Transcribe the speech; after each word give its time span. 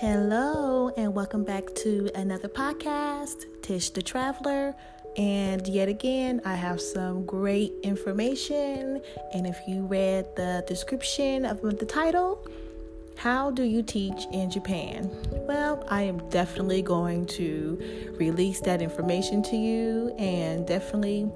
Hello, 0.00 0.88
and 0.96 1.14
welcome 1.14 1.44
back 1.44 1.74
to 1.74 2.08
another 2.14 2.48
podcast, 2.48 3.44
Tish 3.60 3.90
the 3.90 4.00
Traveler. 4.00 4.74
And 5.18 5.68
yet 5.68 5.90
again, 5.90 6.40
I 6.46 6.54
have 6.54 6.80
some 6.80 7.26
great 7.26 7.74
information. 7.82 9.02
And 9.34 9.46
if 9.46 9.58
you 9.68 9.82
read 9.84 10.34
the 10.36 10.64
description 10.66 11.44
of 11.44 11.60
the 11.60 11.84
title, 11.84 12.48
How 13.18 13.50
Do 13.50 13.62
You 13.62 13.82
Teach 13.82 14.24
in 14.32 14.50
Japan? 14.50 15.10
Well, 15.46 15.84
I 15.90 16.00
am 16.04 16.26
definitely 16.30 16.80
going 16.80 17.26
to 17.36 18.14
release 18.18 18.62
that 18.62 18.80
information 18.80 19.42
to 19.42 19.56
you. 19.56 20.14
And 20.18 20.66
definitely, 20.66 21.30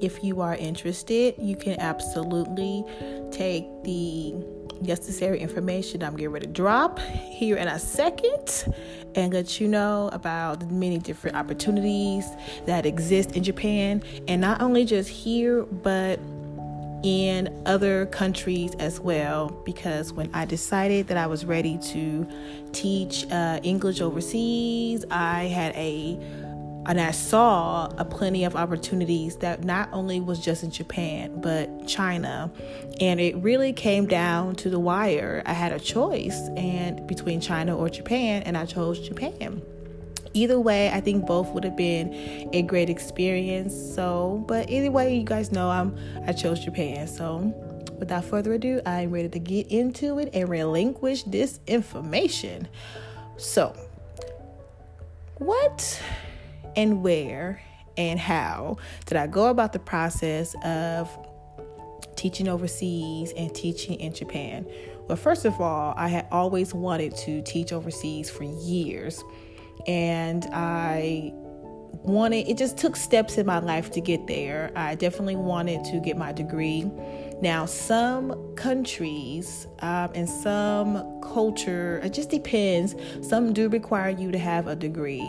if 0.00 0.22
you 0.22 0.40
are 0.40 0.54
interested, 0.54 1.34
you 1.36 1.56
can 1.56 1.80
absolutely 1.80 2.84
take 3.32 3.64
the 3.82 4.36
necessary 4.82 5.40
information 5.40 6.02
I'm 6.02 6.16
getting 6.16 6.32
ready 6.32 6.46
to 6.46 6.52
drop 6.52 6.98
here 6.98 7.56
in 7.56 7.68
a 7.68 7.78
second 7.78 8.74
and 9.14 9.32
let 9.32 9.60
you 9.60 9.68
know 9.68 10.10
about 10.12 10.60
the 10.60 10.66
many 10.66 10.98
different 10.98 11.36
opportunities 11.36 12.26
that 12.66 12.86
exist 12.86 13.36
in 13.36 13.42
Japan. 13.42 14.02
And 14.28 14.40
not 14.40 14.60
only 14.62 14.84
just 14.84 15.08
here 15.08 15.64
but 15.64 16.18
in 17.02 17.62
other 17.66 18.06
countries 18.06 18.74
as 18.78 19.00
well. 19.00 19.50
Because 19.64 20.12
when 20.12 20.30
I 20.34 20.44
decided 20.44 21.08
that 21.08 21.16
I 21.16 21.26
was 21.26 21.44
ready 21.44 21.78
to 21.78 22.26
teach 22.72 23.26
uh, 23.30 23.60
English 23.62 24.00
overseas, 24.00 25.04
I 25.10 25.44
had 25.44 25.74
a 25.74 26.18
and 26.86 27.00
I 27.00 27.12
saw 27.12 27.86
a 27.96 28.04
plenty 28.04 28.44
of 28.44 28.56
opportunities 28.56 29.36
that 29.36 29.62
not 29.62 29.88
only 29.92 30.20
was 30.20 30.40
just 30.40 30.64
in 30.64 30.70
Japan 30.70 31.40
but 31.40 31.86
China. 31.86 32.50
And 33.00 33.20
it 33.20 33.36
really 33.36 33.72
came 33.72 34.06
down 34.06 34.56
to 34.56 34.70
the 34.70 34.78
wire. 34.78 35.42
I 35.46 35.52
had 35.52 35.72
a 35.72 35.78
choice 35.78 36.38
and 36.56 37.06
between 37.06 37.40
China 37.40 37.76
or 37.76 37.88
Japan 37.88 38.42
and 38.42 38.56
I 38.56 38.66
chose 38.66 38.98
Japan. 38.98 39.62
Either 40.34 40.58
way 40.58 40.90
I 40.90 41.00
think 41.00 41.26
both 41.26 41.48
would 41.50 41.62
have 41.64 41.76
been 41.76 42.50
a 42.52 42.62
great 42.62 42.90
experience. 42.90 43.74
So 43.94 44.44
but 44.48 44.68
either 44.68 44.90
way 44.90 45.16
you 45.16 45.24
guys 45.24 45.52
know 45.52 45.70
I'm 45.70 45.96
I 46.26 46.32
chose 46.32 46.64
Japan. 46.64 47.06
So 47.06 47.38
without 47.98 48.24
further 48.24 48.54
ado 48.54 48.80
I'm 48.84 49.12
ready 49.12 49.28
to 49.28 49.38
get 49.38 49.68
into 49.68 50.18
it 50.18 50.30
and 50.34 50.48
relinquish 50.48 51.22
this 51.22 51.60
information. 51.68 52.66
So 53.36 53.76
what 55.36 56.00
and 56.76 57.02
where 57.02 57.60
and 57.96 58.18
how 58.18 58.78
did 59.06 59.16
I 59.16 59.26
go 59.26 59.48
about 59.48 59.72
the 59.72 59.78
process 59.78 60.54
of 60.64 61.10
teaching 62.16 62.48
overseas 62.48 63.32
and 63.36 63.54
teaching 63.54 64.00
in 64.00 64.12
Japan? 64.12 64.66
Well, 65.08 65.16
first 65.16 65.44
of 65.44 65.60
all, 65.60 65.94
I 65.96 66.08
had 66.08 66.26
always 66.30 66.72
wanted 66.72 67.16
to 67.18 67.42
teach 67.42 67.72
overseas 67.72 68.30
for 68.30 68.44
years, 68.44 69.22
and 69.86 70.46
I 70.52 71.32
wanted 72.04 72.48
it 72.48 72.56
just 72.56 72.78
took 72.78 72.96
steps 72.96 73.36
in 73.36 73.46
my 73.46 73.58
life 73.58 73.90
to 73.92 74.00
get 74.00 74.26
there. 74.26 74.72
I 74.76 74.94
definitely 74.94 75.36
wanted 75.36 75.84
to 75.86 76.00
get 76.00 76.16
my 76.16 76.32
degree. 76.32 76.90
Now, 77.42 77.66
some 77.66 78.54
countries 78.54 79.66
um, 79.80 80.10
and 80.14 80.28
some 80.28 81.20
culture, 81.20 82.00
it 82.04 82.12
just 82.12 82.30
depends. 82.30 82.94
Some 83.20 83.52
do 83.52 83.68
require 83.68 84.10
you 84.10 84.30
to 84.30 84.38
have 84.38 84.68
a 84.68 84.76
degree 84.76 85.28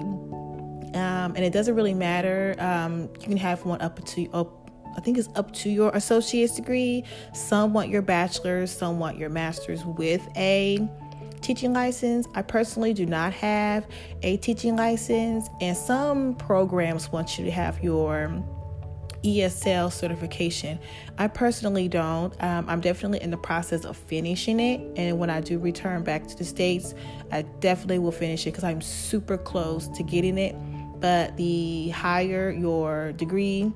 um, 0.94 1.36
and 1.36 1.40
it 1.40 1.54
doesn't 1.54 1.76
really 1.76 1.94
matter. 1.94 2.56
Um, 2.60 3.10
you 3.20 3.28
can 3.28 3.38
have 3.38 3.66
one 3.66 3.82
up 3.82 4.04
to 4.06 4.30
up. 4.32 4.70
I 4.96 5.02
think 5.02 5.18
it's 5.18 5.30
up 5.36 5.52
to 5.54 5.70
your 5.70 5.90
associate's 5.92 6.56
degree. 6.56 7.04
Some 7.34 7.74
want 7.74 7.90
your 7.90 8.04
bachelor's, 8.04 8.72
some 8.72 9.00
want 9.00 9.18
your 9.18 9.30
master's 9.30 9.84
with 9.84 10.28
a 10.38 10.88
teaching 11.42 11.74
license. 11.74 12.28
I 12.36 12.44
personally 12.44 12.94
do 12.94 13.06
not 13.06 13.34
have 13.34 13.88
a 14.22 14.38
teaching 14.38 14.76
license, 14.76 15.50
and 15.62 15.76
some 15.76 16.36
programs 16.36 17.12
want 17.12 17.40
you 17.40 17.46
to 17.46 17.52
have 17.52 17.84
your 17.84 18.44
ESL 19.24 19.92
certification. 19.92 20.80
I 21.18 21.28
personally 21.28 21.88
don't. 21.88 22.34
Um, 22.44 22.70
I'm 22.70 22.82
definitely 22.82 23.22
in 23.22 23.32
the 23.32 23.38
process 23.38 23.86
of 23.86 23.98
finishing 23.98 24.60
it, 24.60 24.82
and 24.96 25.18
when 25.18 25.30
I 25.30 25.42
do 25.42 25.58
return 25.58 26.04
back 26.04 26.28
to 26.28 26.38
the 26.38 26.46
States, 26.46 26.94
I 27.32 27.44
definitely 27.62 28.00
will 28.00 28.12
finish 28.12 28.46
it 28.46 28.52
because 28.52 28.64
I'm 28.64 28.82
super 28.82 29.38
close 29.38 29.88
to 29.90 30.04
getting 30.04 30.38
it 30.38 30.56
but 31.04 31.36
the 31.36 31.90
higher 31.90 32.50
your 32.50 33.12
degree, 33.12 33.70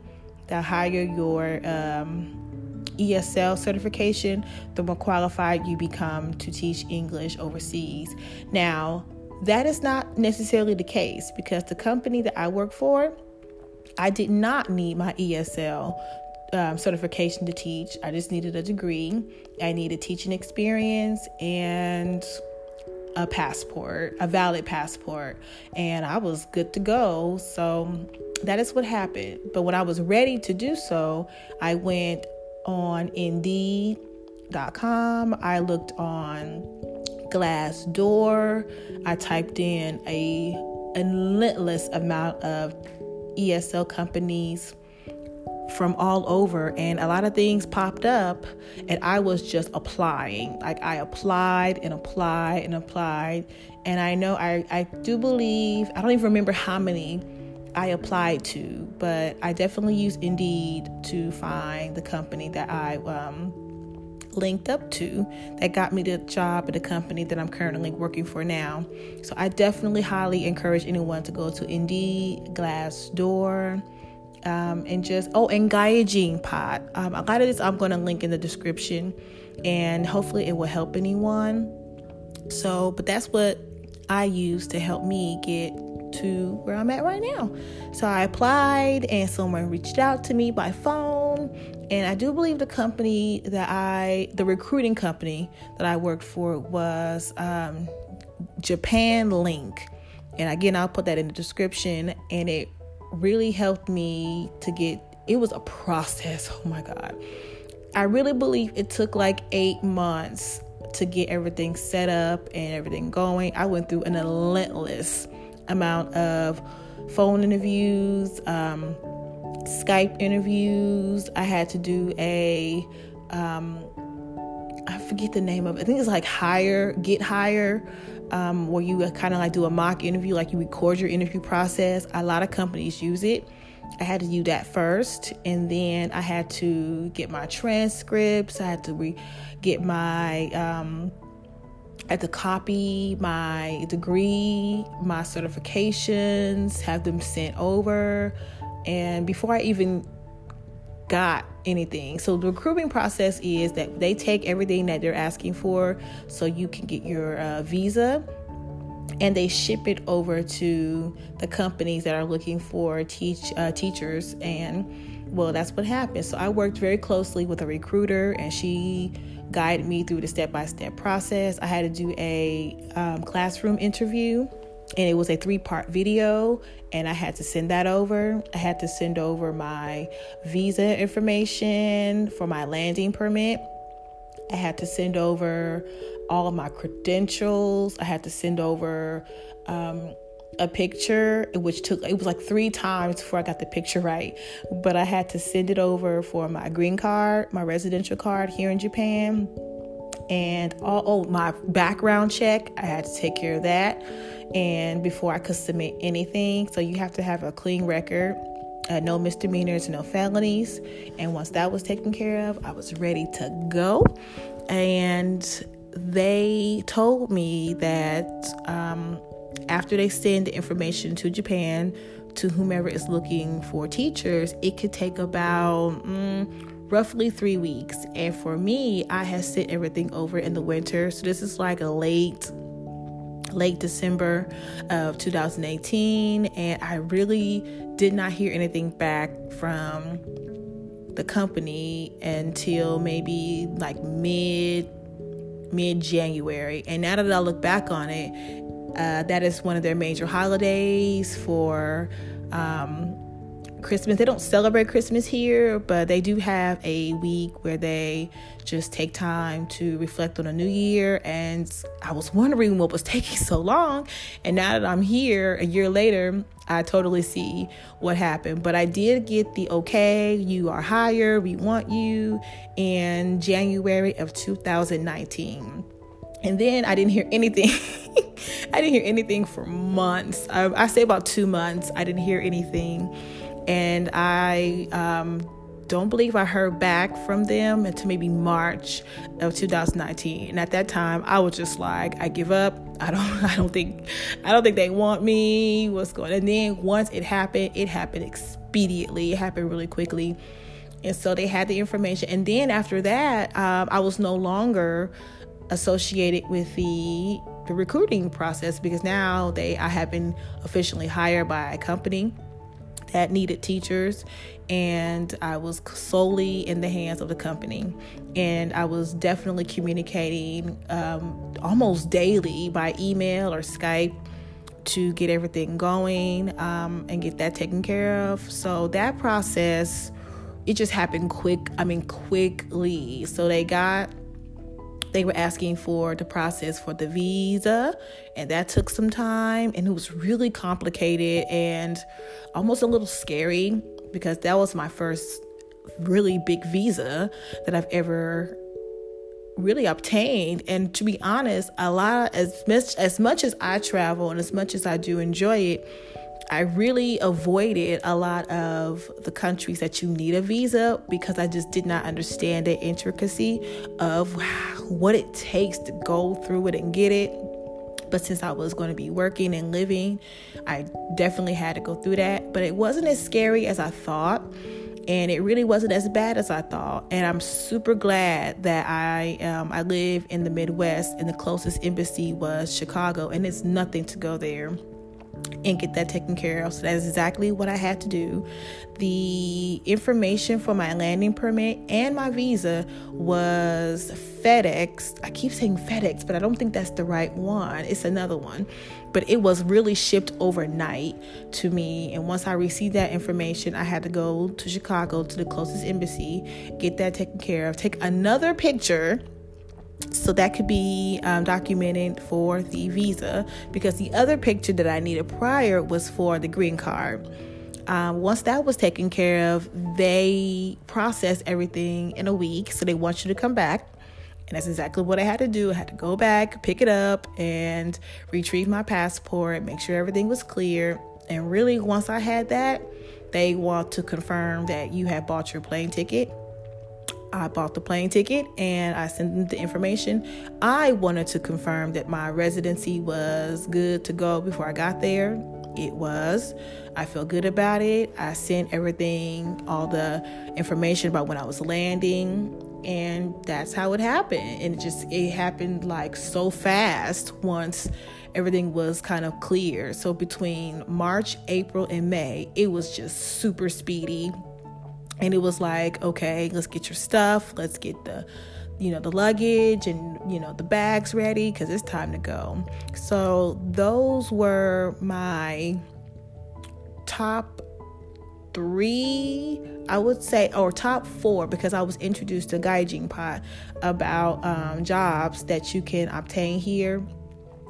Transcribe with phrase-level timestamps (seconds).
[0.47, 4.45] the higher your um, ESL certification,
[4.75, 8.15] the more qualified you become to teach English overseas.
[8.53, 9.05] Now,
[9.41, 13.11] that is not necessarily the case because the company that I work for,
[13.97, 15.99] I did not need my ESL
[16.53, 17.97] um, certification to teach.
[18.05, 19.21] I just needed a degree.
[19.61, 22.23] I needed teaching experience and
[23.17, 25.41] a passport, a valid passport,
[25.75, 27.37] and I was good to go.
[27.37, 28.07] So
[28.43, 29.39] that is what happened.
[29.53, 31.27] But when I was ready to do so,
[31.59, 32.27] I went
[32.65, 34.05] on Indeed.com.
[35.41, 36.61] I looked on
[37.33, 38.71] Glassdoor.
[39.05, 40.53] I typed in a,
[40.95, 42.75] a limitless amount of
[43.35, 44.75] ESL companies
[45.71, 48.45] from all over and a lot of things popped up
[48.87, 50.59] and I was just applying.
[50.59, 53.45] Like I applied and applied and applied.
[53.85, 57.21] And I know I, I do believe, I don't even remember how many
[57.75, 63.53] I applied to, but I definitely used Indeed to find the company that I um,
[64.37, 65.25] linked up to
[65.59, 68.85] that got me the job at the company that I'm currently working for now.
[69.23, 73.81] So I definitely highly encourage anyone to go to Indeed, Glassdoor,
[74.47, 78.23] um, and just oh Gaijin Pot um, a lot of this i'm going to link
[78.23, 79.13] in the description
[79.65, 81.73] and hopefully it will help anyone.
[82.49, 83.59] So but that's what
[84.09, 85.75] i use to help me get
[86.21, 87.53] to where i'm at right now.
[87.91, 91.49] So i applied and someone reached out to me by phone
[91.91, 96.59] and i do believe the company that i the recruiting company that i worked for
[96.59, 97.87] was um,
[98.59, 99.85] japan link.
[100.39, 102.69] And again i'll put that in the description and it
[103.11, 106.49] really helped me to get it was a process.
[106.51, 107.15] Oh my God.
[107.95, 110.61] I really believe it took like eight months
[110.93, 113.55] to get everything set up and everything going.
[113.55, 115.27] I went through an relentless
[115.67, 116.61] amount of
[117.09, 118.95] phone interviews, um,
[119.65, 121.29] Skype interviews.
[121.35, 122.85] I had to do a,
[123.31, 123.83] um,
[124.87, 125.81] I forget the name of it.
[125.81, 127.87] I think it's like hire, get hire
[128.31, 131.39] um, where you kind of like do a mock interview, like you record your interview
[131.39, 132.07] process.
[132.13, 133.47] A lot of companies use it.
[133.99, 138.59] I had to do that first, and then I had to get my transcripts.
[138.59, 139.15] I had to re-
[139.61, 141.11] get my, um,
[142.07, 148.33] I had to copy my degree, my certifications, have them sent over.
[148.85, 150.05] And before I even
[151.07, 152.19] got anything.
[152.19, 156.67] So the recruiting process is that they take everything that they're asking for so you
[156.67, 158.23] can get your uh, visa
[159.19, 164.35] and they ship it over to the companies that are looking for teach uh, teachers
[164.41, 166.25] and well that's what happened.
[166.25, 169.11] So i worked very closely with a recruiter and she
[169.51, 171.57] guided me through the step-by-step process.
[171.61, 174.47] I had to do a um, classroom interview
[174.97, 176.59] and it was a three part video
[176.91, 178.41] and i had to send that over.
[178.53, 180.07] I had to send over my
[180.45, 183.59] visa information for my landing permit.
[184.51, 185.85] I had to send over
[186.29, 187.97] all of my credentials.
[187.99, 189.25] I had to send over
[189.65, 190.15] um,
[190.59, 194.37] a picture which took it was like three times before i got the picture right.
[194.71, 198.71] But i had to send it over for my green card my residential card here
[198.71, 199.47] in japan.
[200.29, 204.01] And all, oh my background check i had to take care of that
[204.53, 206.67] and before I could submit anything.
[206.69, 208.35] So you have to have a clean record,
[208.89, 210.79] uh, no misdemeanors, no felonies.
[211.19, 214.05] And once that was taken care of, I was ready to go.
[214.69, 215.43] And
[215.91, 219.19] they told me that um,
[219.69, 221.95] after they send the information to Japan
[222.35, 226.47] to whomever is looking for teachers, it could take about mm,
[226.91, 227.97] roughly three weeks.
[228.15, 231.11] And for me, I had sent everything over in the winter.
[231.11, 232.51] So this is like a late
[233.57, 234.47] late December
[234.89, 237.63] of 2018, and I really
[237.95, 240.19] did not hear anything back from
[241.15, 244.87] the company until maybe like mid
[245.73, 246.83] mid January.
[246.87, 248.63] And now that I look back on it,
[248.97, 252.09] uh, that is one of their major holidays for
[252.51, 253.15] um,
[253.81, 254.17] Christmas.
[254.17, 258.29] They don't celebrate Christmas here, but they do have a week where they
[258.65, 261.21] just take time to reflect on a new year.
[261.23, 261.71] And
[262.01, 264.07] I was wondering what was taking so long.
[264.43, 267.69] And now that I'm here a year later, I totally see
[267.99, 268.63] what happened.
[268.63, 272.41] But I did get the okay, you are hired, we want you
[272.75, 275.85] in January of 2019.
[276.43, 277.69] And then I didn't hear anything.
[278.73, 280.47] I didn't hear anything for months.
[280.49, 281.89] I, I say about two months.
[281.95, 283.15] I didn't hear anything
[283.67, 285.41] and I um,
[285.87, 289.03] don't believe I heard back from them until maybe March
[289.39, 290.49] of 2019.
[290.49, 292.77] And at that time, I was just like, I give up.
[292.99, 294.07] I don't, I don't think,
[294.43, 295.89] I don't think they want me.
[295.89, 296.31] What's going?
[296.31, 299.33] And then once it happened, it happened expediently.
[299.33, 300.37] It happened really quickly.
[301.03, 302.29] And so they had the information.
[302.29, 305.11] And then after that, um, I was no longer
[305.69, 311.73] associated with the the recruiting process because now they I have been officially hired by
[311.73, 312.33] a company
[313.13, 314.25] that needed teachers
[314.69, 317.93] and I was solely in the hands of the company.
[318.35, 324.15] And I was definitely communicating um, almost daily by email or Skype
[324.85, 328.51] to get everything going um, and get that taken care of.
[328.51, 330.11] So that process,
[330.65, 331.59] it just happened quick.
[331.77, 333.25] I mean, quickly.
[333.25, 334.09] So they got
[335.17, 337.97] they were asking for the process for the visa,
[338.35, 341.97] and that took some time, and it was really complicated and
[342.53, 343.81] almost a little scary
[344.13, 345.43] because that was my first
[346.01, 347.31] really big visa
[347.65, 348.55] that I've ever
[349.57, 350.61] really obtained.
[350.67, 354.53] And to be honest a lot as much as much as I travel and as
[354.53, 355.87] much as I do enjoy it
[356.49, 361.47] I really avoided a lot of the countries that you need a visa because I
[361.47, 363.59] just did not understand the intricacy
[363.99, 364.33] of
[364.89, 367.31] what it takes to go through it and get it.
[368.09, 370.21] But since I was going to be working and living,
[370.65, 370.85] I
[371.15, 372.53] definitely had to go through that.
[372.53, 374.41] But it wasn't as scary as I thought.
[375.09, 377.05] And it really wasn't as bad as I thought.
[377.11, 381.83] And I'm super glad that I um, I live in the Midwest and the closest
[381.83, 384.77] embassy was Chicago, and it's nothing to go there
[385.65, 386.73] and get that taken care of.
[386.73, 388.45] So that's exactly what I had to do.
[388.99, 394.11] The information for my landing permit and my visa was
[394.43, 395.19] FedEx.
[395.23, 397.85] I keep saying FedEx, but I don't think that's the right one.
[397.85, 398.65] It's another one.
[399.13, 401.15] But it was really shipped overnight
[401.53, 402.13] to me.
[402.13, 405.85] And once I received that information, I had to go to Chicago to the closest
[405.85, 406.43] embassy,
[406.79, 409.21] get that taken care of, take another picture
[410.11, 414.99] so that could be um, documented for the visa because the other picture that I
[414.99, 417.27] needed prior was for the green card.
[417.87, 422.71] Um, once that was taken care of, they process everything in a week.
[422.71, 423.87] So they want you to come back.
[424.47, 425.71] And that's exactly what I had to do.
[425.71, 427.97] I had to go back, pick it up, and
[428.31, 430.99] retrieve my passport, make sure everything was clear.
[431.29, 432.81] And really, once I had that,
[433.31, 436.31] they want to confirm that you have bought your plane ticket
[437.33, 440.27] I bought the plane ticket and I sent them the information.
[440.61, 445.33] I wanted to confirm that my residency was good to go before I got there.
[445.77, 446.55] It was.
[446.95, 448.13] I felt good about it.
[448.17, 450.23] I sent everything, all the
[450.55, 454.61] information about when I was landing, and that's how it happened.
[454.61, 457.89] And it just it happened like so fast once
[458.33, 459.93] everything was kind of clear.
[459.93, 464.31] So between March, April, and May, it was just super speedy.
[465.19, 468.25] And it was like, okay, let's get your stuff, let's get the
[468.79, 472.63] you know the luggage and you know the bags ready because it's time to go.
[472.95, 475.79] So those were my
[477.07, 477.61] top
[478.53, 483.43] three i would say or top four because i was introduced to gaijin pot
[483.83, 487.05] about um, jobs that you can obtain here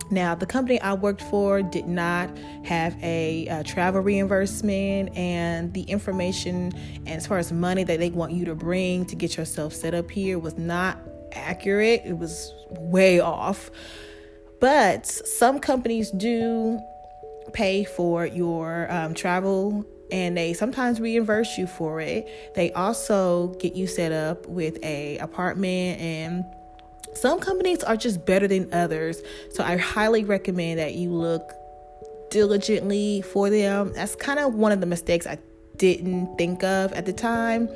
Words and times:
now, 0.09 0.35
the 0.35 0.45
company 0.45 0.79
I 0.79 0.93
worked 0.93 1.21
for 1.21 1.61
did 1.61 1.87
not 1.87 2.35
have 2.63 2.95
a, 3.03 3.47
a, 3.47 3.63
travel 3.63 4.01
reimbursement, 4.01 5.15
and 5.17 5.73
the 5.73 5.83
information, 5.83 6.71
as 7.05 7.27
far 7.27 7.39
as 7.39 7.51
money 7.51 7.83
that 7.83 7.99
they 7.99 8.09
want 8.09 8.31
you 8.31 8.45
to 8.45 8.55
bring 8.55 9.05
to 9.07 9.15
get 9.15 9.35
yourself 9.35 9.73
set 9.73 9.93
up 9.93 10.09
here, 10.09 10.39
was 10.39 10.57
not 10.57 10.97
accurate. 11.33 12.03
It 12.05 12.17
was 12.17 12.53
way 12.69 13.19
off. 13.19 13.69
But 14.59 15.05
some 15.05 15.59
companies 15.59 16.09
do 16.11 16.79
pay 17.53 17.83
for 17.83 18.25
your 18.25 18.91
um, 18.91 19.13
travel 19.13 19.85
and 20.11 20.37
they 20.37 20.53
sometimes 20.53 20.99
reimburse 21.01 21.57
you 21.57 21.67
for 21.67 21.99
it. 21.99 22.53
They 22.55 22.71
also 22.71 23.49
get 23.59 23.75
you 23.75 23.87
set 23.87 24.11
up 24.11 24.47
with 24.47 24.81
a 24.83 25.17
apartment 25.17 25.99
and 25.99 26.45
some 27.17 27.39
companies 27.39 27.83
are 27.83 27.97
just 27.97 28.25
better 28.25 28.47
than 28.47 28.73
others. 28.73 29.21
So 29.51 29.63
I 29.63 29.77
highly 29.77 30.23
recommend 30.23 30.79
that 30.79 30.95
you 30.95 31.09
look 31.11 31.51
diligently 32.29 33.21
for 33.21 33.49
them. 33.49 33.93
That's 33.93 34.15
kind 34.15 34.39
of 34.39 34.55
one 34.55 34.71
of 34.71 34.81
the 34.81 34.85
mistakes 34.85 35.25
I 35.25 35.37
didn't 35.77 36.37
think 36.37 36.63
of 36.63 36.91
at 36.93 37.05
the 37.05 37.13
time 37.13 37.69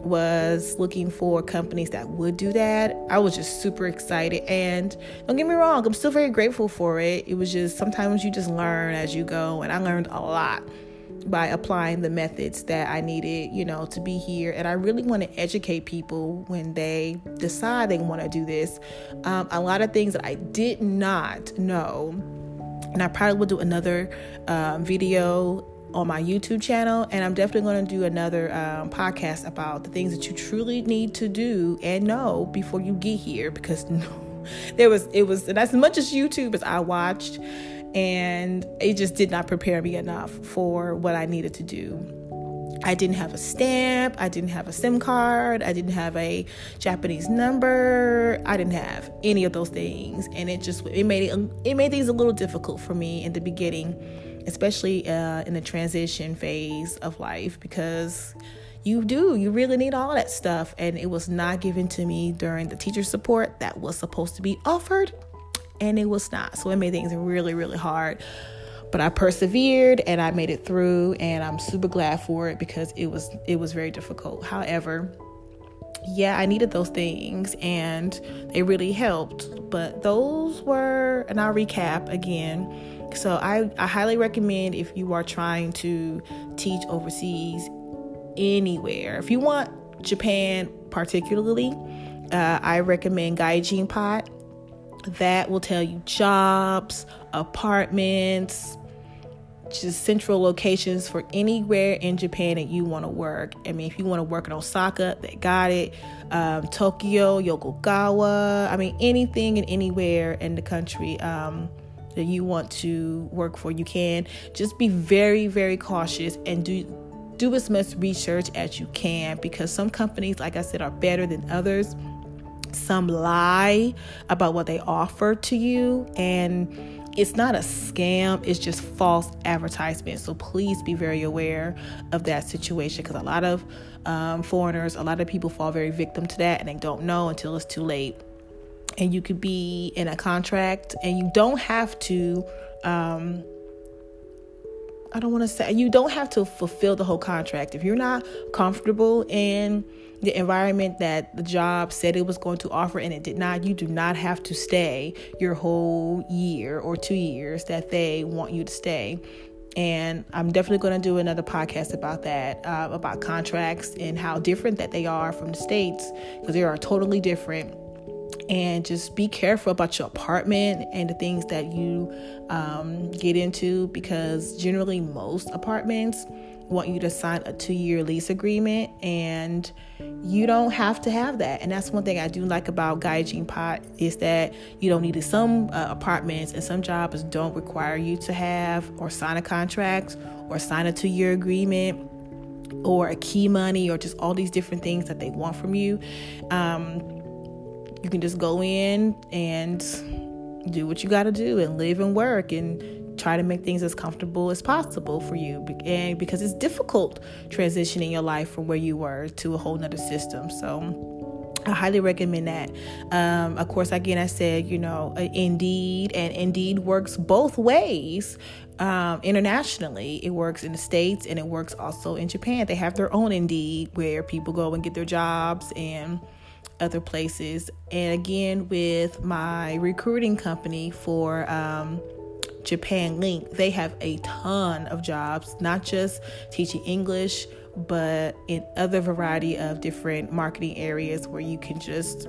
was 0.00 0.76
looking 0.78 1.10
for 1.10 1.42
companies 1.42 1.90
that 1.90 2.08
would 2.08 2.36
do 2.36 2.52
that. 2.52 2.96
I 3.10 3.18
was 3.18 3.34
just 3.34 3.60
super 3.62 3.86
excited 3.86 4.44
and 4.44 4.96
don't 5.26 5.36
get 5.36 5.46
me 5.46 5.54
wrong, 5.54 5.84
I'm 5.84 5.94
still 5.94 6.12
very 6.12 6.30
grateful 6.30 6.68
for 6.68 7.00
it. 7.00 7.26
It 7.26 7.34
was 7.34 7.52
just 7.52 7.76
sometimes 7.76 8.22
you 8.22 8.30
just 8.30 8.48
learn 8.48 8.94
as 8.94 9.14
you 9.14 9.24
go 9.24 9.62
and 9.62 9.72
I 9.72 9.78
learned 9.78 10.06
a 10.08 10.20
lot 10.20 10.62
by 11.26 11.46
applying 11.46 12.02
the 12.02 12.10
methods 12.10 12.64
that 12.64 12.88
I 12.88 13.00
needed, 13.00 13.52
you 13.52 13.64
know, 13.64 13.86
to 13.86 14.00
be 14.00 14.18
here. 14.18 14.52
And 14.52 14.66
I 14.66 14.72
really 14.72 15.02
want 15.02 15.22
to 15.22 15.38
educate 15.38 15.84
people 15.84 16.44
when 16.48 16.74
they 16.74 17.20
decide 17.38 17.90
they 17.90 17.98
want 17.98 18.22
to 18.22 18.28
do 18.28 18.44
this. 18.44 18.78
Um, 19.24 19.48
a 19.50 19.60
lot 19.60 19.82
of 19.82 19.92
things 19.92 20.14
that 20.14 20.24
I 20.24 20.34
did 20.34 20.80
not 20.82 21.56
know, 21.58 22.10
and 22.92 23.02
I 23.02 23.08
probably 23.08 23.38
will 23.38 23.46
do 23.46 23.60
another 23.60 24.10
um, 24.46 24.84
video 24.84 25.66
on 25.94 26.06
my 26.06 26.22
YouTube 26.22 26.60
channel, 26.60 27.06
and 27.10 27.24
I'm 27.24 27.34
definitely 27.34 27.62
going 27.62 27.86
to 27.86 27.90
do 27.94 28.04
another 28.04 28.52
um, 28.52 28.90
podcast 28.90 29.46
about 29.46 29.84
the 29.84 29.90
things 29.90 30.14
that 30.16 30.26
you 30.26 30.34
truly 30.34 30.82
need 30.82 31.14
to 31.14 31.28
do 31.28 31.78
and 31.82 32.04
know 32.04 32.46
before 32.52 32.80
you 32.80 32.94
get 32.94 33.16
here 33.16 33.50
because 33.50 33.84
no, 33.90 34.08
there 34.76 34.90
was 34.90 35.06
it 35.12 35.22
was 35.22 35.48
and 35.48 35.58
as 35.58 35.72
much 35.72 35.98
as 35.98 36.12
YouTube 36.12 36.54
as 36.54 36.62
I 36.62 36.80
watched 36.80 37.38
and 37.94 38.66
it 38.80 38.94
just 38.94 39.14
did 39.14 39.30
not 39.30 39.46
prepare 39.46 39.82
me 39.82 39.96
enough 39.96 40.30
for 40.30 40.94
what 40.94 41.14
I 41.14 41.26
needed 41.26 41.54
to 41.54 41.62
do. 41.62 42.14
I 42.84 42.94
didn't 42.94 43.16
have 43.16 43.34
a 43.34 43.38
stamp, 43.38 44.14
I 44.18 44.28
didn't 44.28 44.50
have 44.50 44.68
a 44.68 44.72
SIM 44.72 45.00
card, 45.00 45.62
I 45.62 45.72
didn't 45.72 45.92
have 45.92 46.16
a 46.16 46.46
Japanese 46.78 47.28
number, 47.28 48.40
I 48.46 48.56
didn't 48.56 48.74
have 48.74 49.10
any 49.24 49.44
of 49.44 49.52
those 49.52 49.68
things, 49.68 50.28
and 50.34 50.48
it 50.48 50.62
just 50.62 50.86
it 50.86 51.04
made 51.04 51.24
it 51.24 51.50
it 51.64 51.74
made 51.74 51.90
things 51.90 52.08
a 52.08 52.12
little 52.12 52.32
difficult 52.32 52.80
for 52.80 52.94
me 52.94 53.24
in 53.24 53.32
the 53.32 53.40
beginning, 53.40 53.96
especially 54.46 55.08
uh, 55.08 55.42
in 55.42 55.54
the 55.54 55.60
transition 55.60 56.34
phase 56.34 56.96
of 56.98 57.18
life 57.18 57.58
because 57.58 58.34
you 58.84 59.04
do 59.04 59.34
you 59.34 59.50
really 59.50 59.76
need 59.76 59.92
all 59.92 60.14
that 60.14 60.30
stuff. 60.30 60.74
And 60.78 60.96
it 60.96 61.10
was 61.10 61.28
not 61.28 61.60
given 61.60 61.88
to 61.88 62.06
me 62.06 62.32
during 62.32 62.68
the 62.68 62.76
teacher 62.76 63.02
support 63.02 63.58
that 63.58 63.78
was 63.78 63.96
supposed 63.96 64.36
to 64.36 64.42
be 64.42 64.56
offered 64.64 65.12
and 65.80 65.98
it 65.98 66.06
was 66.06 66.30
not. 66.32 66.56
So 66.58 66.70
it 66.70 66.76
made 66.76 66.92
things 66.92 67.14
really, 67.14 67.54
really 67.54 67.78
hard. 67.78 68.22
But 68.90 69.00
I 69.00 69.10
persevered 69.10 70.00
and 70.06 70.20
I 70.20 70.30
made 70.30 70.48
it 70.48 70.64
through 70.64 71.14
and 71.20 71.44
I'm 71.44 71.58
super 71.58 71.88
glad 71.88 72.22
for 72.22 72.48
it 72.48 72.58
because 72.58 72.92
it 72.92 73.06
was 73.06 73.28
it 73.46 73.56
was 73.56 73.72
very 73.72 73.90
difficult. 73.90 74.44
However, 74.44 75.12
yeah, 76.06 76.38
I 76.38 76.46
needed 76.46 76.70
those 76.70 76.88
things 76.88 77.54
and 77.60 78.18
they 78.54 78.62
really 78.62 78.92
helped. 78.92 79.70
But 79.70 80.02
those 80.02 80.62
were 80.62 81.26
and 81.28 81.38
I'll 81.38 81.52
recap 81.52 82.08
again. 82.08 83.10
So 83.14 83.36
I, 83.36 83.70
I 83.78 83.86
highly 83.86 84.16
recommend 84.16 84.74
if 84.74 84.96
you 84.96 85.12
are 85.12 85.22
trying 85.22 85.72
to 85.74 86.22
teach 86.56 86.82
overseas 86.88 87.68
anywhere. 88.36 89.18
If 89.18 89.30
you 89.30 89.40
want 89.40 90.02
Japan 90.02 90.70
particularly, 90.90 91.74
uh, 92.32 92.58
I 92.62 92.80
recommend 92.80 93.38
Gaijin 93.38 93.88
Pot 93.88 94.30
that 95.14 95.50
will 95.50 95.60
tell 95.60 95.82
you 95.82 96.02
jobs, 96.04 97.06
apartments, 97.32 98.76
just 99.70 100.04
central 100.04 100.40
locations 100.40 101.08
for 101.08 101.24
anywhere 101.32 101.94
in 101.94 102.16
Japan 102.16 102.56
that 102.56 102.68
you 102.68 102.84
want 102.84 103.04
to 103.04 103.08
work. 103.08 103.54
I 103.66 103.72
mean, 103.72 103.86
if 103.86 103.98
you 103.98 104.04
want 104.04 104.20
to 104.20 104.24
work 104.24 104.46
in 104.46 104.52
Osaka, 104.52 105.16
they 105.20 105.36
got 105.36 105.70
it. 105.70 105.94
Um, 106.30 106.66
Tokyo, 106.68 107.40
Yokogawa, 107.40 108.70
I 108.70 108.76
mean, 108.76 108.96
anything 109.00 109.58
and 109.58 109.68
anywhere 109.68 110.32
in 110.34 110.54
the 110.54 110.62
country 110.62 111.18
um, 111.20 111.68
that 112.14 112.24
you 112.24 112.44
want 112.44 112.70
to 112.70 113.28
work 113.32 113.56
for, 113.56 113.70
you 113.70 113.84
can. 113.84 114.26
Just 114.54 114.78
be 114.78 114.88
very, 114.88 115.46
very 115.46 115.76
cautious 115.76 116.38
and 116.46 116.64
do 116.64 116.84
do 117.36 117.54
as 117.54 117.70
much 117.70 117.94
research 117.98 118.50
as 118.56 118.80
you 118.80 118.86
can 118.94 119.38
because 119.40 119.72
some 119.72 119.88
companies, 119.88 120.40
like 120.40 120.56
I 120.56 120.62
said, 120.62 120.82
are 120.82 120.90
better 120.90 121.24
than 121.24 121.48
others 121.52 121.94
some 122.74 123.08
lie 123.08 123.94
about 124.28 124.54
what 124.54 124.66
they 124.66 124.78
offer 124.80 125.34
to 125.34 125.56
you. 125.56 126.06
And 126.16 126.68
it's 127.16 127.34
not 127.34 127.56
a 127.56 127.58
scam 127.58 128.46
it's 128.46 128.58
just 128.58 128.80
false 128.80 129.30
advertisement. 129.44 130.20
So 130.20 130.34
please 130.34 130.82
be 130.82 130.94
very 130.94 131.22
aware 131.22 131.74
of 132.12 132.24
that 132.24 132.44
situation 132.44 133.02
because 133.02 133.20
a 133.20 133.24
lot 133.24 133.44
of 133.44 133.64
um, 134.06 134.42
foreigners 134.42 134.94
a 134.94 135.02
lot 135.02 135.20
of 135.20 135.26
people 135.26 135.50
fall 135.50 135.72
very 135.72 135.90
victim 135.90 136.26
to 136.26 136.38
that 136.38 136.60
and 136.60 136.68
they 136.68 136.74
don't 136.74 137.02
know 137.02 137.28
until 137.28 137.56
it's 137.56 137.64
too 137.64 137.82
late. 137.82 138.16
And 138.98 139.12
you 139.12 139.20
could 139.20 139.40
be 139.40 139.92
in 139.96 140.08
a 140.08 140.16
contract 140.16 140.94
and 141.02 141.18
you 141.18 141.30
don't 141.34 141.58
have 141.58 141.98
to 142.00 142.44
um, 142.84 143.44
I 145.12 145.20
don't 145.20 145.32
want 145.32 145.42
to 145.42 145.48
say 145.48 145.72
you 145.72 145.90
don't 145.90 146.12
have 146.12 146.28
to 146.30 146.44
fulfill 146.44 146.96
the 146.96 147.04
whole 147.04 147.18
contract 147.18 147.74
if 147.74 147.82
you're 147.82 147.96
not 147.96 148.26
comfortable 148.52 149.24
in 149.28 149.84
the 150.22 150.36
environment 150.36 150.98
that 150.98 151.34
the 151.36 151.42
job 151.42 151.92
said 151.92 152.16
it 152.16 152.26
was 152.26 152.38
going 152.38 152.58
to 152.58 152.70
offer 152.70 152.98
and 152.98 153.12
it 153.12 153.22
did 153.22 153.38
not, 153.38 153.64
you 153.64 153.72
do 153.72 153.86
not 153.86 154.16
have 154.16 154.42
to 154.42 154.54
stay 154.54 155.14
your 155.38 155.54
whole 155.54 156.26
year 156.28 156.78
or 156.80 156.96
two 156.96 157.14
years 157.14 157.64
that 157.64 157.90
they 157.90 158.24
want 158.24 158.52
you 158.52 158.64
to 158.64 158.72
stay. 158.72 159.18
And 159.76 160.24
I'm 160.32 160.50
definitely 160.50 160.78
going 160.78 161.00
to 161.00 161.08
do 161.08 161.18
another 161.18 161.42
podcast 161.42 161.94
about 161.94 162.24
that, 162.24 162.66
uh, 162.66 162.88
about 162.90 163.20
contracts 163.20 163.94
and 164.00 164.18
how 164.18 164.40
different 164.40 164.78
that 164.78 164.90
they 164.90 165.06
are 165.06 165.32
from 165.32 165.52
the 165.52 165.58
States, 165.58 166.10
because 166.40 166.54
they 166.54 166.64
are 166.64 166.76
totally 166.76 167.20
different. 167.20 167.72
And 168.48 168.84
just 168.84 169.14
be 169.14 169.28
careful 169.28 169.72
about 169.72 169.98
your 169.98 170.08
apartment 170.08 170.88
and 170.92 171.10
the 171.10 171.14
things 171.14 171.44
that 171.46 171.72
you 171.72 172.12
um, 172.48 173.10
get 173.12 173.36
into, 173.36 173.88
because 173.88 174.56
generally, 174.56 175.00
most 175.00 175.50
apartments 175.50 176.24
want 176.68 176.88
you 176.88 177.00
to 177.00 177.10
sign 177.10 177.42
a 177.46 177.52
two 177.52 177.72
year 177.72 178.02
lease 178.02 178.30
agreement, 178.30 178.90
and 179.02 179.70
you 180.22 180.46
don't 180.46 180.70
have 180.70 181.00
to 181.02 181.10
have 181.10 181.38
that. 181.38 181.62
And 181.62 181.72
that's 181.72 181.90
one 181.90 182.04
thing 182.04 182.18
I 182.18 182.28
do 182.28 182.44
like 182.44 182.68
about 182.68 183.00
Gaijin 183.00 183.46
Pot 183.46 183.82
is 183.98 184.16
that 184.16 184.54
you 184.80 184.90
don't 184.90 185.02
need 185.02 185.16
it. 185.16 185.22
Some 185.22 185.70
uh, 185.70 185.86
apartments 185.90 186.52
and 186.52 186.62
some 186.62 186.82
jobs 186.82 187.22
don't 187.24 187.54
require 187.54 187.96
you 187.96 188.16
to 188.18 188.32
have 188.32 188.90
or 188.98 189.10
sign 189.10 189.36
a 189.36 189.42
contract 189.42 190.16
or 190.48 190.58
sign 190.58 190.86
a 190.86 190.92
two 190.92 191.08
year 191.08 191.32
agreement 191.32 192.10
or 192.84 193.08
a 193.08 193.16
key 193.16 193.48
money 193.48 193.90
or 193.90 193.98
just 193.98 194.16
all 194.18 194.34
these 194.34 194.50
different 194.50 194.82
things 194.82 195.06
that 195.06 195.18
they 195.20 195.30
want 195.30 195.56
from 195.56 195.74
you. 195.74 195.98
Um, 196.50 197.17
you 198.02 198.10
can 198.10 198.20
just 198.20 198.38
go 198.38 198.62
in 198.62 199.14
and 199.32 199.80
do 200.70 200.86
what 200.86 201.02
you 201.02 201.08
got 201.08 201.24
to 201.24 201.32
do 201.32 201.58
and 201.58 201.78
live 201.78 202.00
and 202.00 202.14
work 202.14 202.52
and 202.52 203.18
try 203.18 203.36
to 203.36 203.42
make 203.42 203.64
things 203.64 203.82
as 203.82 203.94
comfortable 203.94 204.50
as 204.50 204.62
possible 204.62 205.20
for 205.20 205.34
you 205.34 205.64
and 205.84 206.18
because 206.18 206.40
it's 206.40 206.54
difficult 206.54 207.20
transitioning 207.48 208.12
your 208.12 208.22
life 208.22 208.48
from 208.48 208.66
where 208.66 208.76
you 208.76 208.96
were 208.96 209.28
to 209.30 209.54
a 209.54 209.58
whole 209.58 209.76
nother 209.76 209.96
system 209.96 210.48
so 210.50 211.18
I 211.66 211.72
highly 211.72 212.00
recommend 212.00 212.48
that. 212.48 212.70
Um, 213.12 213.58
of 213.58 213.68
course, 213.68 213.92
again, 213.92 214.16
I 214.16 214.26
said, 214.26 214.66
you 214.66 214.78
know, 214.78 215.12
uh, 215.16 215.28
Indeed, 215.34 216.12
and 216.12 216.32
Indeed 216.32 216.78
works 216.78 217.16
both 217.16 217.58
ways 217.58 218.38
um, 218.78 219.20
internationally. 219.22 220.24
It 220.24 220.30
works 220.30 220.64
in 220.64 220.72
the 220.72 220.78
States 220.78 221.26
and 221.26 221.38
it 221.38 221.46
works 221.46 221.74
also 221.74 222.16
in 222.16 222.28
Japan. 222.28 222.66
They 222.66 222.74
have 222.76 222.94
their 222.94 223.12
own 223.12 223.32
Indeed 223.32 223.90
where 223.94 224.22
people 224.22 224.52
go 224.52 224.72
and 224.72 224.82
get 224.82 224.94
their 224.94 225.04
jobs 225.04 225.72
and 225.76 226.20
other 226.80 227.00
places. 227.00 227.70
And 227.90 228.14
again, 228.14 228.68
with 228.68 229.22
my 229.24 229.74
recruiting 229.76 230.36
company 230.36 230.90
for 230.90 231.50
um, 231.50 232.00
Japan 232.64 233.20
Link, 233.20 233.50
they 233.50 233.70
have 233.70 233.94
a 234.00 234.18
ton 234.18 234.86
of 234.86 235.02
jobs, 235.02 235.56
not 235.60 235.82
just 235.82 236.22
teaching 236.50 236.84
English, 236.84 237.46
but 237.76 238.36
in 238.48 238.64
other 238.76 239.00
variety 239.00 239.56
of 239.56 239.80
different 239.80 240.32
marketing 240.32 240.76
areas 240.76 241.28
where 241.28 241.40
you 241.40 241.58
can 241.58 241.78
just 241.78 242.28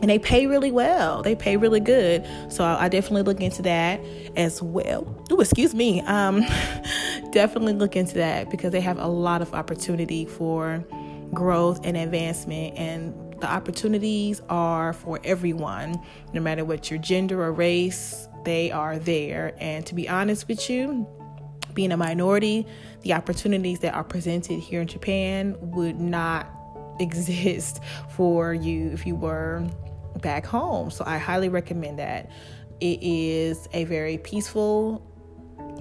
and 0.00 0.10
they 0.10 0.18
pay 0.18 0.46
really 0.46 0.70
well. 0.70 1.22
They 1.22 1.34
pay 1.34 1.56
really 1.56 1.80
good. 1.80 2.26
So 2.50 2.62
I 2.62 2.88
definitely 2.90 3.22
look 3.22 3.40
into 3.40 3.62
that 3.62 4.00
as 4.36 4.60
well. 4.60 5.06
Oh, 5.30 5.40
excuse 5.40 5.74
me. 5.74 6.02
Um, 6.02 6.40
definitely 7.30 7.72
look 7.72 7.96
into 7.96 8.14
that 8.14 8.50
because 8.50 8.72
they 8.72 8.82
have 8.82 8.98
a 8.98 9.06
lot 9.06 9.40
of 9.40 9.54
opportunity 9.54 10.26
for 10.26 10.84
growth 11.32 11.80
and 11.84 11.96
advancement 11.96 12.76
and 12.76 13.23
the 13.44 13.52
opportunities 13.52 14.40
are 14.48 14.94
for 14.94 15.20
everyone 15.22 16.00
no 16.32 16.40
matter 16.40 16.64
what 16.64 16.90
your 16.90 16.98
gender 16.98 17.42
or 17.42 17.52
race 17.52 18.26
they 18.46 18.70
are 18.70 18.98
there 18.98 19.54
and 19.58 19.84
to 19.84 19.94
be 19.94 20.08
honest 20.08 20.48
with 20.48 20.70
you 20.70 21.06
being 21.74 21.92
a 21.92 21.96
minority 21.96 22.66
the 23.02 23.12
opportunities 23.12 23.80
that 23.80 23.92
are 23.92 24.02
presented 24.02 24.58
here 24.58 24.80
in 24.80 24.88
Japan 24.88 25.54
would 25.60 26.00
not 26.00 26.50
exist 27.00 27.82
for 28.08 28.54
you 28.54 28.88
if 28.92 29.04
you 29.06 29.14
were 29.14 29.62
back 30.22 30.46
home. 30.46 30.90
So 30.90 31.04
I 31.06 31.18
highly 31.18 31.50
recommend 31.50 31.98
that. 31.98 32.30
It 32.80 33.02
is 33.02 33.68
a 33.74 33.84
very 33.84 34.16
peaceful 34.16 35.06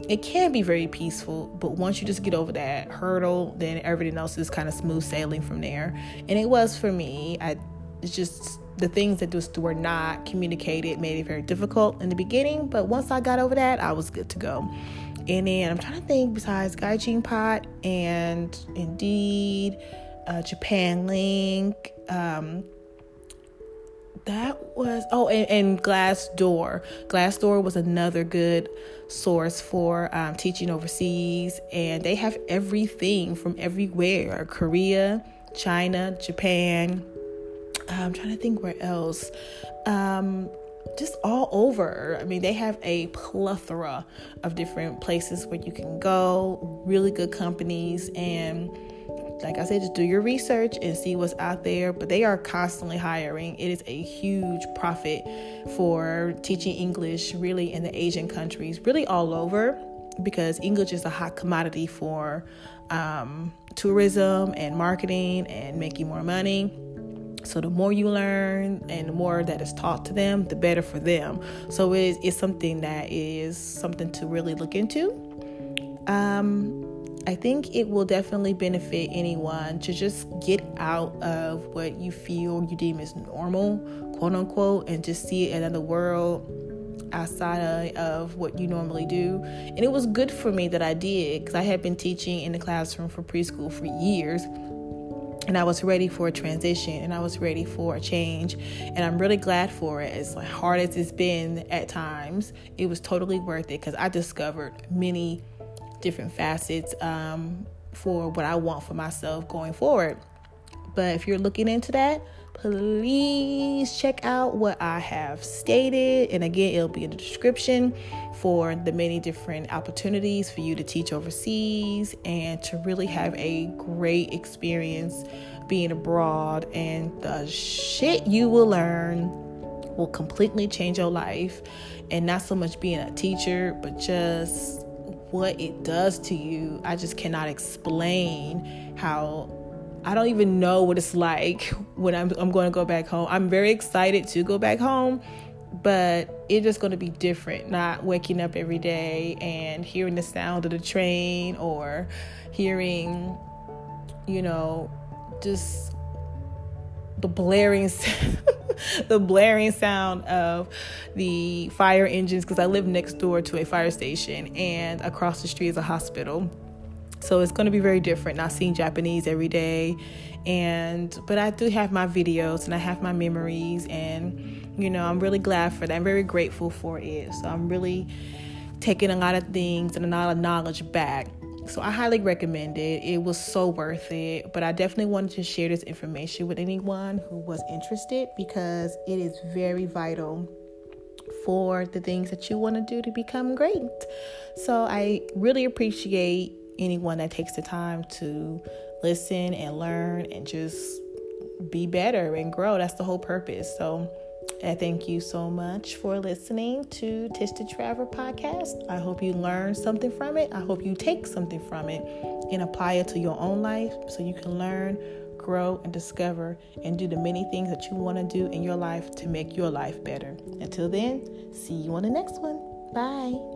it 0.09 0.21
can 0.21 0.51
be 0.51 0.61
very 0.61 0.87
peaceful, 0.87 1.47
but 1.59 1.71
once 1.71 2.01
you 2.01 2.07
just 2.07 2.23
get 2.23 2.33
over 2.33 2.51
that 2.51 2.89
hurdle, 2.89 3.55
then 3.57 3.79
everything 3.83 4.17
else 4.17 4.37
is 4.37 4.49
kind 4.49 4.67
of 4.67 4.73
smooth 4.73 5.03
sailing 5.03 5.41
from 5.41 5.61
there. 5.61 5.97
And 6.27 6.31
it 6.31 6.49
was 6.49 6.77
for 6.77 6.91
me. 6.91 7.37
I 7.39 7.57
it's 8.01 8.13
just 8.13 8.59
the 8.77 8.89
things 8.89 9.19
that 9.21 9.29
just 9.29 9.57
were 9.57 9.73
not 9.73 10.25
communicated 10.25 10.99
made 10.99 11.19
it 11.19 11.25
very 11.25 11.41
difficult 11.41 12.01
in 12.01 12.09
the 12.09 12.15
beginning, 12.15 12.67
but 12.67 12.87
once 12.87 13.11
I 13.11 13.21
got 13.21 13.39
over 13.39 13.55
that, 13.55 13.79
I 13.79 13.93
was 13.93 14.09
good 14.09 14.29
to 14.29 14.39
go. 14.39 14.69
And 15.27 15.47
then 15.47 15.71
I'm 15.71 15.77
trying 15.77 16.01
to 16.01 16.05
think 16.05 16.33
besides 16.33 16.75
Gaijin 16.75 17.23
Pot 17.23 17.65
and 17.85 18.57
Indeed, 18.75 19.77
uh, 20.27 20.41
Japan 20.41 21.07
Link, 21.07 21.93
um, 22.09 22.65
that 24.25 24.77
was 24.77 25.03
oh 25.11 25.27
and, 25.27 25.49
and 25.49 25.83
glassdoor. 25.83 26.83
Glassdoor 27.07 27.61
was 27.61 27.75
another 27.75 28.23
good 28.23 28.69
source 29.07 29.61
for 29.61 30.13
um, 30.15 30.35
teaching 30.35 30.69
overseas 30.69 31.59
and 31.71 32.03
they 32.03 32.15
have 32.15 32.37
everything 32.47 33.35
from 33.35 33.55
everywhere. 33.59 34.45
Korea 34.45 35.23
china 35.55 36.17
japan 36.19 37.05
i'm 37.87 38.11
trying 38.11 38.29
to 38.29 38.37
think 38.37 38.63
where 38.63 38.75
else. 38.81 39.29
Um, 39.85 40.49
just 40.97 41.15
all 41.23 41.49
over. 41.51 42.17
I 42.19 42.23
mean, 42.23 42.41
they 42.41 42.53
have 42.53 42.77
a 42.83 43.07
plethora 43.07 44.05
of 44.43 44.55
different 44.55 45.01
places 45.01 45.45
where 45.47 45.59
you 45.59 45.71
can 45.71 45.99
go, 45.99 46.83
really 46.85 47.11
good 47.11 47.31
companies, 47.31 48.09
and 48.15 48.69
like 49.43 49.57
I 49.57 49.65
said, 49.65 49.81
just 49.81 49.93
do 49.93 50.03
your 50.03 50.21
research 50.21 50.77
and 50.81 50.95
see 50.97 51.15
what's 51.15 51.33
out 51.39 51.63
there. 51.63 51.93
But 51.93 52.09
they 52.09 52.23
are 52.23 52.37
constantly 52.37 52.97
hiring. 52.97 53.55
It 53.55 53.69
is 53.69 53.83
a 53.85 54.01
huge 54.01 54.63
profit 54.75 55.23
for 55.75 56.33
teaching 56.41 56.75
English, 56.75 57.33
really, 57.35 57.73
in 57.73 57.83
the 57.83 57.95
Asian 57.95 58.27
countries, 58.27 58.79
really 58.81 59.05
all 59.05 59.33
over, 59.33 59.77
because 60.23 60.59
English 60.61 60.93
is 60.93 61.05
a 61.05 61.09
hot 61.09 61.35
commodity 61.35 61.87
for 61.87 62.45
um, 62.89 63.53
tourism 63.75 64.53
and 64.55 64.75
marketing 64.75 65.47
and 65.47 65.77
making 65.77 66.07
more 66.07 66.23
money. 66.23 66.71
So 67.43 67.59
the 67.59 67.69
more 67.69 67.91
you 67.91 68.07
learn 68.07 68.85
and 68.87 69.09
the 69.09 69.11
more 69.11 69.43
that 69.43 69.61
is 69.61 69.73
taught 69.73 70.05
to 70.05 70.13
them, 70.13 70.45
the 70.45 70.55
better 70.55 70.81
for 70.81 70.99
them. 70.99 71.41
So 71.69 71.93
it 71.93 72.01
is 72.01 72.17
it's 72.23 72.37
something 72.37 72.81
that 72.81 73.11
is 73.11 73.57
something 73.57 74.11
to 74.13 74.25
really 74.25 74.55
look 74.55 74.75
into. 74.75 75.11
Um, 76.07 76.92
I 77.25 77.35
think 77.35 77.73
it 77.73 77.87
will 77.87 78.03
definitely 78.03 78.53
benefit 78.53 79.09
anyone 79.13 79.79
to 79.79 79.93
just 79.93 80.27
get 80.45 80.61
out 80.77 81.15
of 81.23 81.65
what 81.67 81.97
you 81.97 82.11
feel 82.11 82.67
you 82.69 82.75
deem 82.75 82.99
as 82.99 83.15
normal, 83.15 83.77
quote 84.17 84.35
unquote, 84.35 84.89
and 84.89 85.03
just 85.03 85.27
see 85.27 85.49
it 85.49 85.55
in 85.55 85.63
another 85.63 85.79
world 85.79 86.49
outside 87.13 87.95
of 87.95 88.35
what 88.35 88.59
you 88.59 88.67
normally 88.67 89.05
do. 89.05 89.41
And 89.45 89.79
it 89.79 89.91
was 89.91 90.05
good 90.07 90.31
for 90.31 90.51
me 90.51 90.67
that 90.69 90.81
I 90.81 90.93
did 90.93 91.41
because 91.41 91.55
I 91.55 91.61
had 91.61 91.81
been 91.81 91.95
teaching 91.95 92.41
in 92.41 92.51
the 92.51 92.59
classroom 92.59 93.07
for 93.07 93.23
preschool 93.23 93.71
for 93.71 93.85
years. 93.85 94.43
And 95.45 95.57
I 95.57 95.63
was 95.65 95.83
ready 95.83 96.07
for 96.07 96.29
a 96.29 96.31
transition 96.31 97.03
and 97.03 97.13
I 97.13 97.19
was 97.19 97.37
ready 97.37 97.65
for 97.65 97.95
a 97.95 97.99
change. 97.99 98.55
And 98.79 98.99
I'm 98.99 99.17
really 99.17 99.37
glad 99.37 99.71
for 99.71 100.01
it. 100.01 100.13
As 100.13 100.33
hard 100.35 100.79
as 100.79 100.95
it's 100.95 101.11
been 101.11 101.59
at 101.69 101.89
times, 101.89 102.53
it 102.77 102.87
was 102.87 102.99
totally 102.99 103.39
worth 103.39 103.65
it 103.65 103.79
because 103.81 103.95
I 103.95 104.09
discovered 104.09 104.87
many 104.89 105.43
different 106.03 106.31
facets 106.31 106.93
um, 107.01 107.65
for 107.93 108.29
what 108.29 108.45
I 108.45 108.55
want 108.55 108.83
for 108.83 108.93
myself 108.93 109.47
going 109.47 109.73
forward. 109.73 110.19
But 110.93 111.15
if 111.15 111.27
you're 111.27 111.39
looking 111.39 111.67
into 111.67 111.91
that, 111.93 112.21
please 112.53 113.97
check 113.97 114.23
out 114.23 114.55
what 114.55 114.79
I 114.79 114.99
have 114.99 115.43
stated. 115.43 116.29
And 116.29 116.43
again, 116.43 116.75
it'll 116.75 116.87
be 116.87 117.03
in 117.03 117.09
the 117.09 117.17
description 117.17 117.95
for 118.35 118.75
the 118.75 118.91
many 118.91 119.19
different 119.19 119.73
opportunities 119.73 120.51
for 120.51 120.61
you 120.61 120.75
to 120.75 120.83
teach 120.83 121.11
overseas 121.11 122.15
and 122.25 122.61
to 122.63 122.77
really 122.85 123.07
have 123.07 123.33
a 123.35 123.67
great 123.77 124.33
experience 124.33 125.23
being 125.67 125.91
abroad. 125.91 126.67
And 126.73 127.19
the 127.21 127.47
shit 127.47 128.27
you 128.27 128.49
will 128.49 128.67
learn 128.67 129.29
will 129.97 130.07
completely 130.07 130.67
change 130.67 130.99
your 130.99 131.11
life. 131.11 131.61
And 132.11 132.25
not 132.25 132.43
so 132.43 132.53
much 132.53 132.79
being 132.79 132.99
a 132.99 133.11
teacher, 133.11 133.75
but 133.81 133.97
just 133.97 134.82
what 135.33 135.59
it 135.59 135.83
does 135.83 136.19
to 136.19 136.35
you. 136.35 136.79
I 136.85 136.95
just 136.95 137.17
cannot 137.17 137.49
explain 137.49 138.95
how 138.95 139.49
I 140.05 140.13
don't 140.13 140.27
even 140.27 140.59
know 140.59 140.83
what 140.83 140.99
it's 140.99 141.15
like 141.15 141.63
when 141.95 142.13
I'm, 142.13 142.31
I'm 142.37 142.51
going 142.51 142.67
to 142.67 142.71
go 142.71 142.85
back 142.85 143.07
home. 143.07 143.27
I'm 143.31 143.49
very 143.49 143.71
excited 143.71 144.27
to 144.27 144.43
go 144.43 144.59
back 144.59 144.77
home, 144.77 145.21
but 145.81 146.45
it's 146.49 146.63
just 146.63 146.79
going 146.79 146.91
to 146.91 146.97
be 146.97 147.09
different. 147.09 147.71
Not 147.71 148.03
waking 148.03 148.41
up 148.41 148.55
every 148.55 148.77
day 148.77 149.35
and 149.41 149.83
hearing 149.83 150.13
the 150.13 150.21
sound 150.21 150.65
of 150.65 150.71
the 150.71 150.77
train 150.77 151.55
or 151.55 152.07
hearing, 152.51 153.35
you 154.27 154.43
know, 154.43 154.91
just 155.41 155.95
the 157.23 157.27
blaring 157.29 157.89
the 159.07 159.17
blaring 159.17 159.71
sound 159.71 160.25
of 160.25 160.67
the 161.15 161.69
fire 161.69 162.05
engines 162.05 162.43
because 162.43 162.59
I 162.59 162.65
live 162.65 162.85
next 162.85 163.13
door 163.17 163.41
to 163.41 163.61
a 163.61 163.63
fire 163.63 163.89
station 163.91 164.53
and 164.57 164.99
across 165.01 165.41
the 165.41 165.47
street 165.47 165.69
is 165.69 165.77
a 165.77 165.81
hospital. 165.81 166.51
So 167.21 167.39
it's 167.39 167.53
going 167.53 167.65
to 167.65 167.71
be 167.71 167.79
very 167.79 168.01
different 168.01 168.35
not 168.35 168.51
seeing 168.51 168.73
Japanese 168.73 169.25
every 169.25 169.47
day 169.47 169.95
and 170.45 171.17
but 171.25 171.37
I 171.37 171.51
do 171.51 171.69
have 171.69 171.93
my 171.93 172.05
videos 172.05 172.65
and 172.65 172.75
I 172.75 172.77
have 172.77 173.01
my 173.01 173.13
memories 173.13 173.87
and 173.89 174.75
you 174.77 174.89
know, 174.89 175.05
I'm 175.05 175.21
really 175.21 175.39
glad 175.39 175.71
for 175.71 175.87
that. 175.87 175.95
I'm 175.95 176.03
very 176.03 176.23
grateful 176.23 176.69
for 176.69 176.99
it. 176.99 177.33
So 177.35 177.47
I'm 177.47 177.69
really 177.69 178.05
taking 178.81 179.11
a 179.11 179.15
lot 179.15 179.35
of 179.35 179.47
things 179.53 179.95
and 179.95 180.03
a 180.03 180.09
lot 180.09 180.29
of 180.29 180.37
knowledge 180.37 180.91
back 180.91 181.27
so 181.67 181.81
I 181.81 181.91
highly 181.91 182.19
recommend 182.19 182.77
it. 182.77 183.03
It 183.03 183.23
was 183.23 183.37
so 183.37 183.69
worth 183.69 184.11
it. 184.11 184.53
But 184.53 184.63
I 184.63 184.71
definitely 184.71 185.05
wanted 185.05 185.31
to 185.31 185.43
share 185.43 185.69
this 185.69 185.83
information 185.83 186.47
with 186.47 186.59
anyone 186.59 187.19
who 187.29 187.37
was 187.37 187.61
interested 187.69 188.29
because 188.37 188.95
it 189.07 189.19
is 189.19 189.37
very 189.53 189.85
vital 189.85 190.49
for 191.45 191.85
the 191.85 191.99
things 191.99 192.29
that 192.29 192.49
you 192.49 192.57
want 192.57 192.75
to 192.75 192.81
do 192.81 193.01
to 193.01 193.11
become 193.11 193.55
great. 193.55 193.89
So 194.57 194.83
I 194.83 195.21
really 195.35 195.65
appreciate 195.65 196.53
anyone 196.79 197.17
that 197.19 197.31
takes 197.31 197.53
the 197.53 197.61
time 197.61 198.03
to 198.19 198.61
listen 199.03 199.53
and 199.53 199.77
learn 199.77 200.25
and 200.31 200.45
just 200.45 201.01
be 201.69 201.87
better 201.87 202.35
and 202.35 202.51
grow. 202.51 202.77
That's 202.77 202.95
the 202.95 203.03
whole 203.03 203.19
purpose. 203.19 203.73
So 203.77 204.11
I 204.63 204.75
thank 204.75 205.09
you 205.09 205.19
so 205.19 205.49
much 205.49 205.97
for 205.97 206.19
listening 206.19 206.85
to 206.85 207.29
Tish 207.35 207.51
the 207.51 207.65
Traveler 207.65 208.05
podcast. 208.05 208.89
I 208.89 208.97
hope 208.97 209.21
you 209.21 209.33
learn 209.33 209.75
something 209.75 210.11
from 210.11 210.37
it. 210.37 210.51
I 210.53 210.61
hope 210.61 210.85
you 210.85 210.95
take 210.95 211.27
something 211.27 211.59
from 211.67 211.89
it 211.89 212.01
and 212.51 212.61
apply 212.61 212.93
it 212.93 213.09
to 213.09 213.19
your 213.19 213.37
own 213.39 213.61
life 213.61 213.93
so 214.07 214.23
you 214.23 214.33
can 214.33 214.57
learn, 214.57 214.97
grow, 215.37 215.81
and 215.83 215.91
discover 215.91 216.57
and 216.83 216.97
do 216.97 217.07
the 217.07 217.17
many 217.17 217.43
things 217.51 217.69
that 217.69 217.83
you 217.91 217.97
want 217.97 218.17
to 218.17 218.23
do 218.23 218.51
in 218.51 218.63
your 218.63 218.77
life 218.77 219.13
to 219.15 219.27
make 219.27 219.57
your 219.57 219.69
life 219.69 220.01
better. 220.03 220.37
Until 220.61 220.87
then, 220.87 221.53
see 221.53 221.73
you 221.73 221.93
on 221.95 222.03
the 222.03 222.09
next 222.09 222.41
one. 222.41 222.59
Bye. 222.93 223.52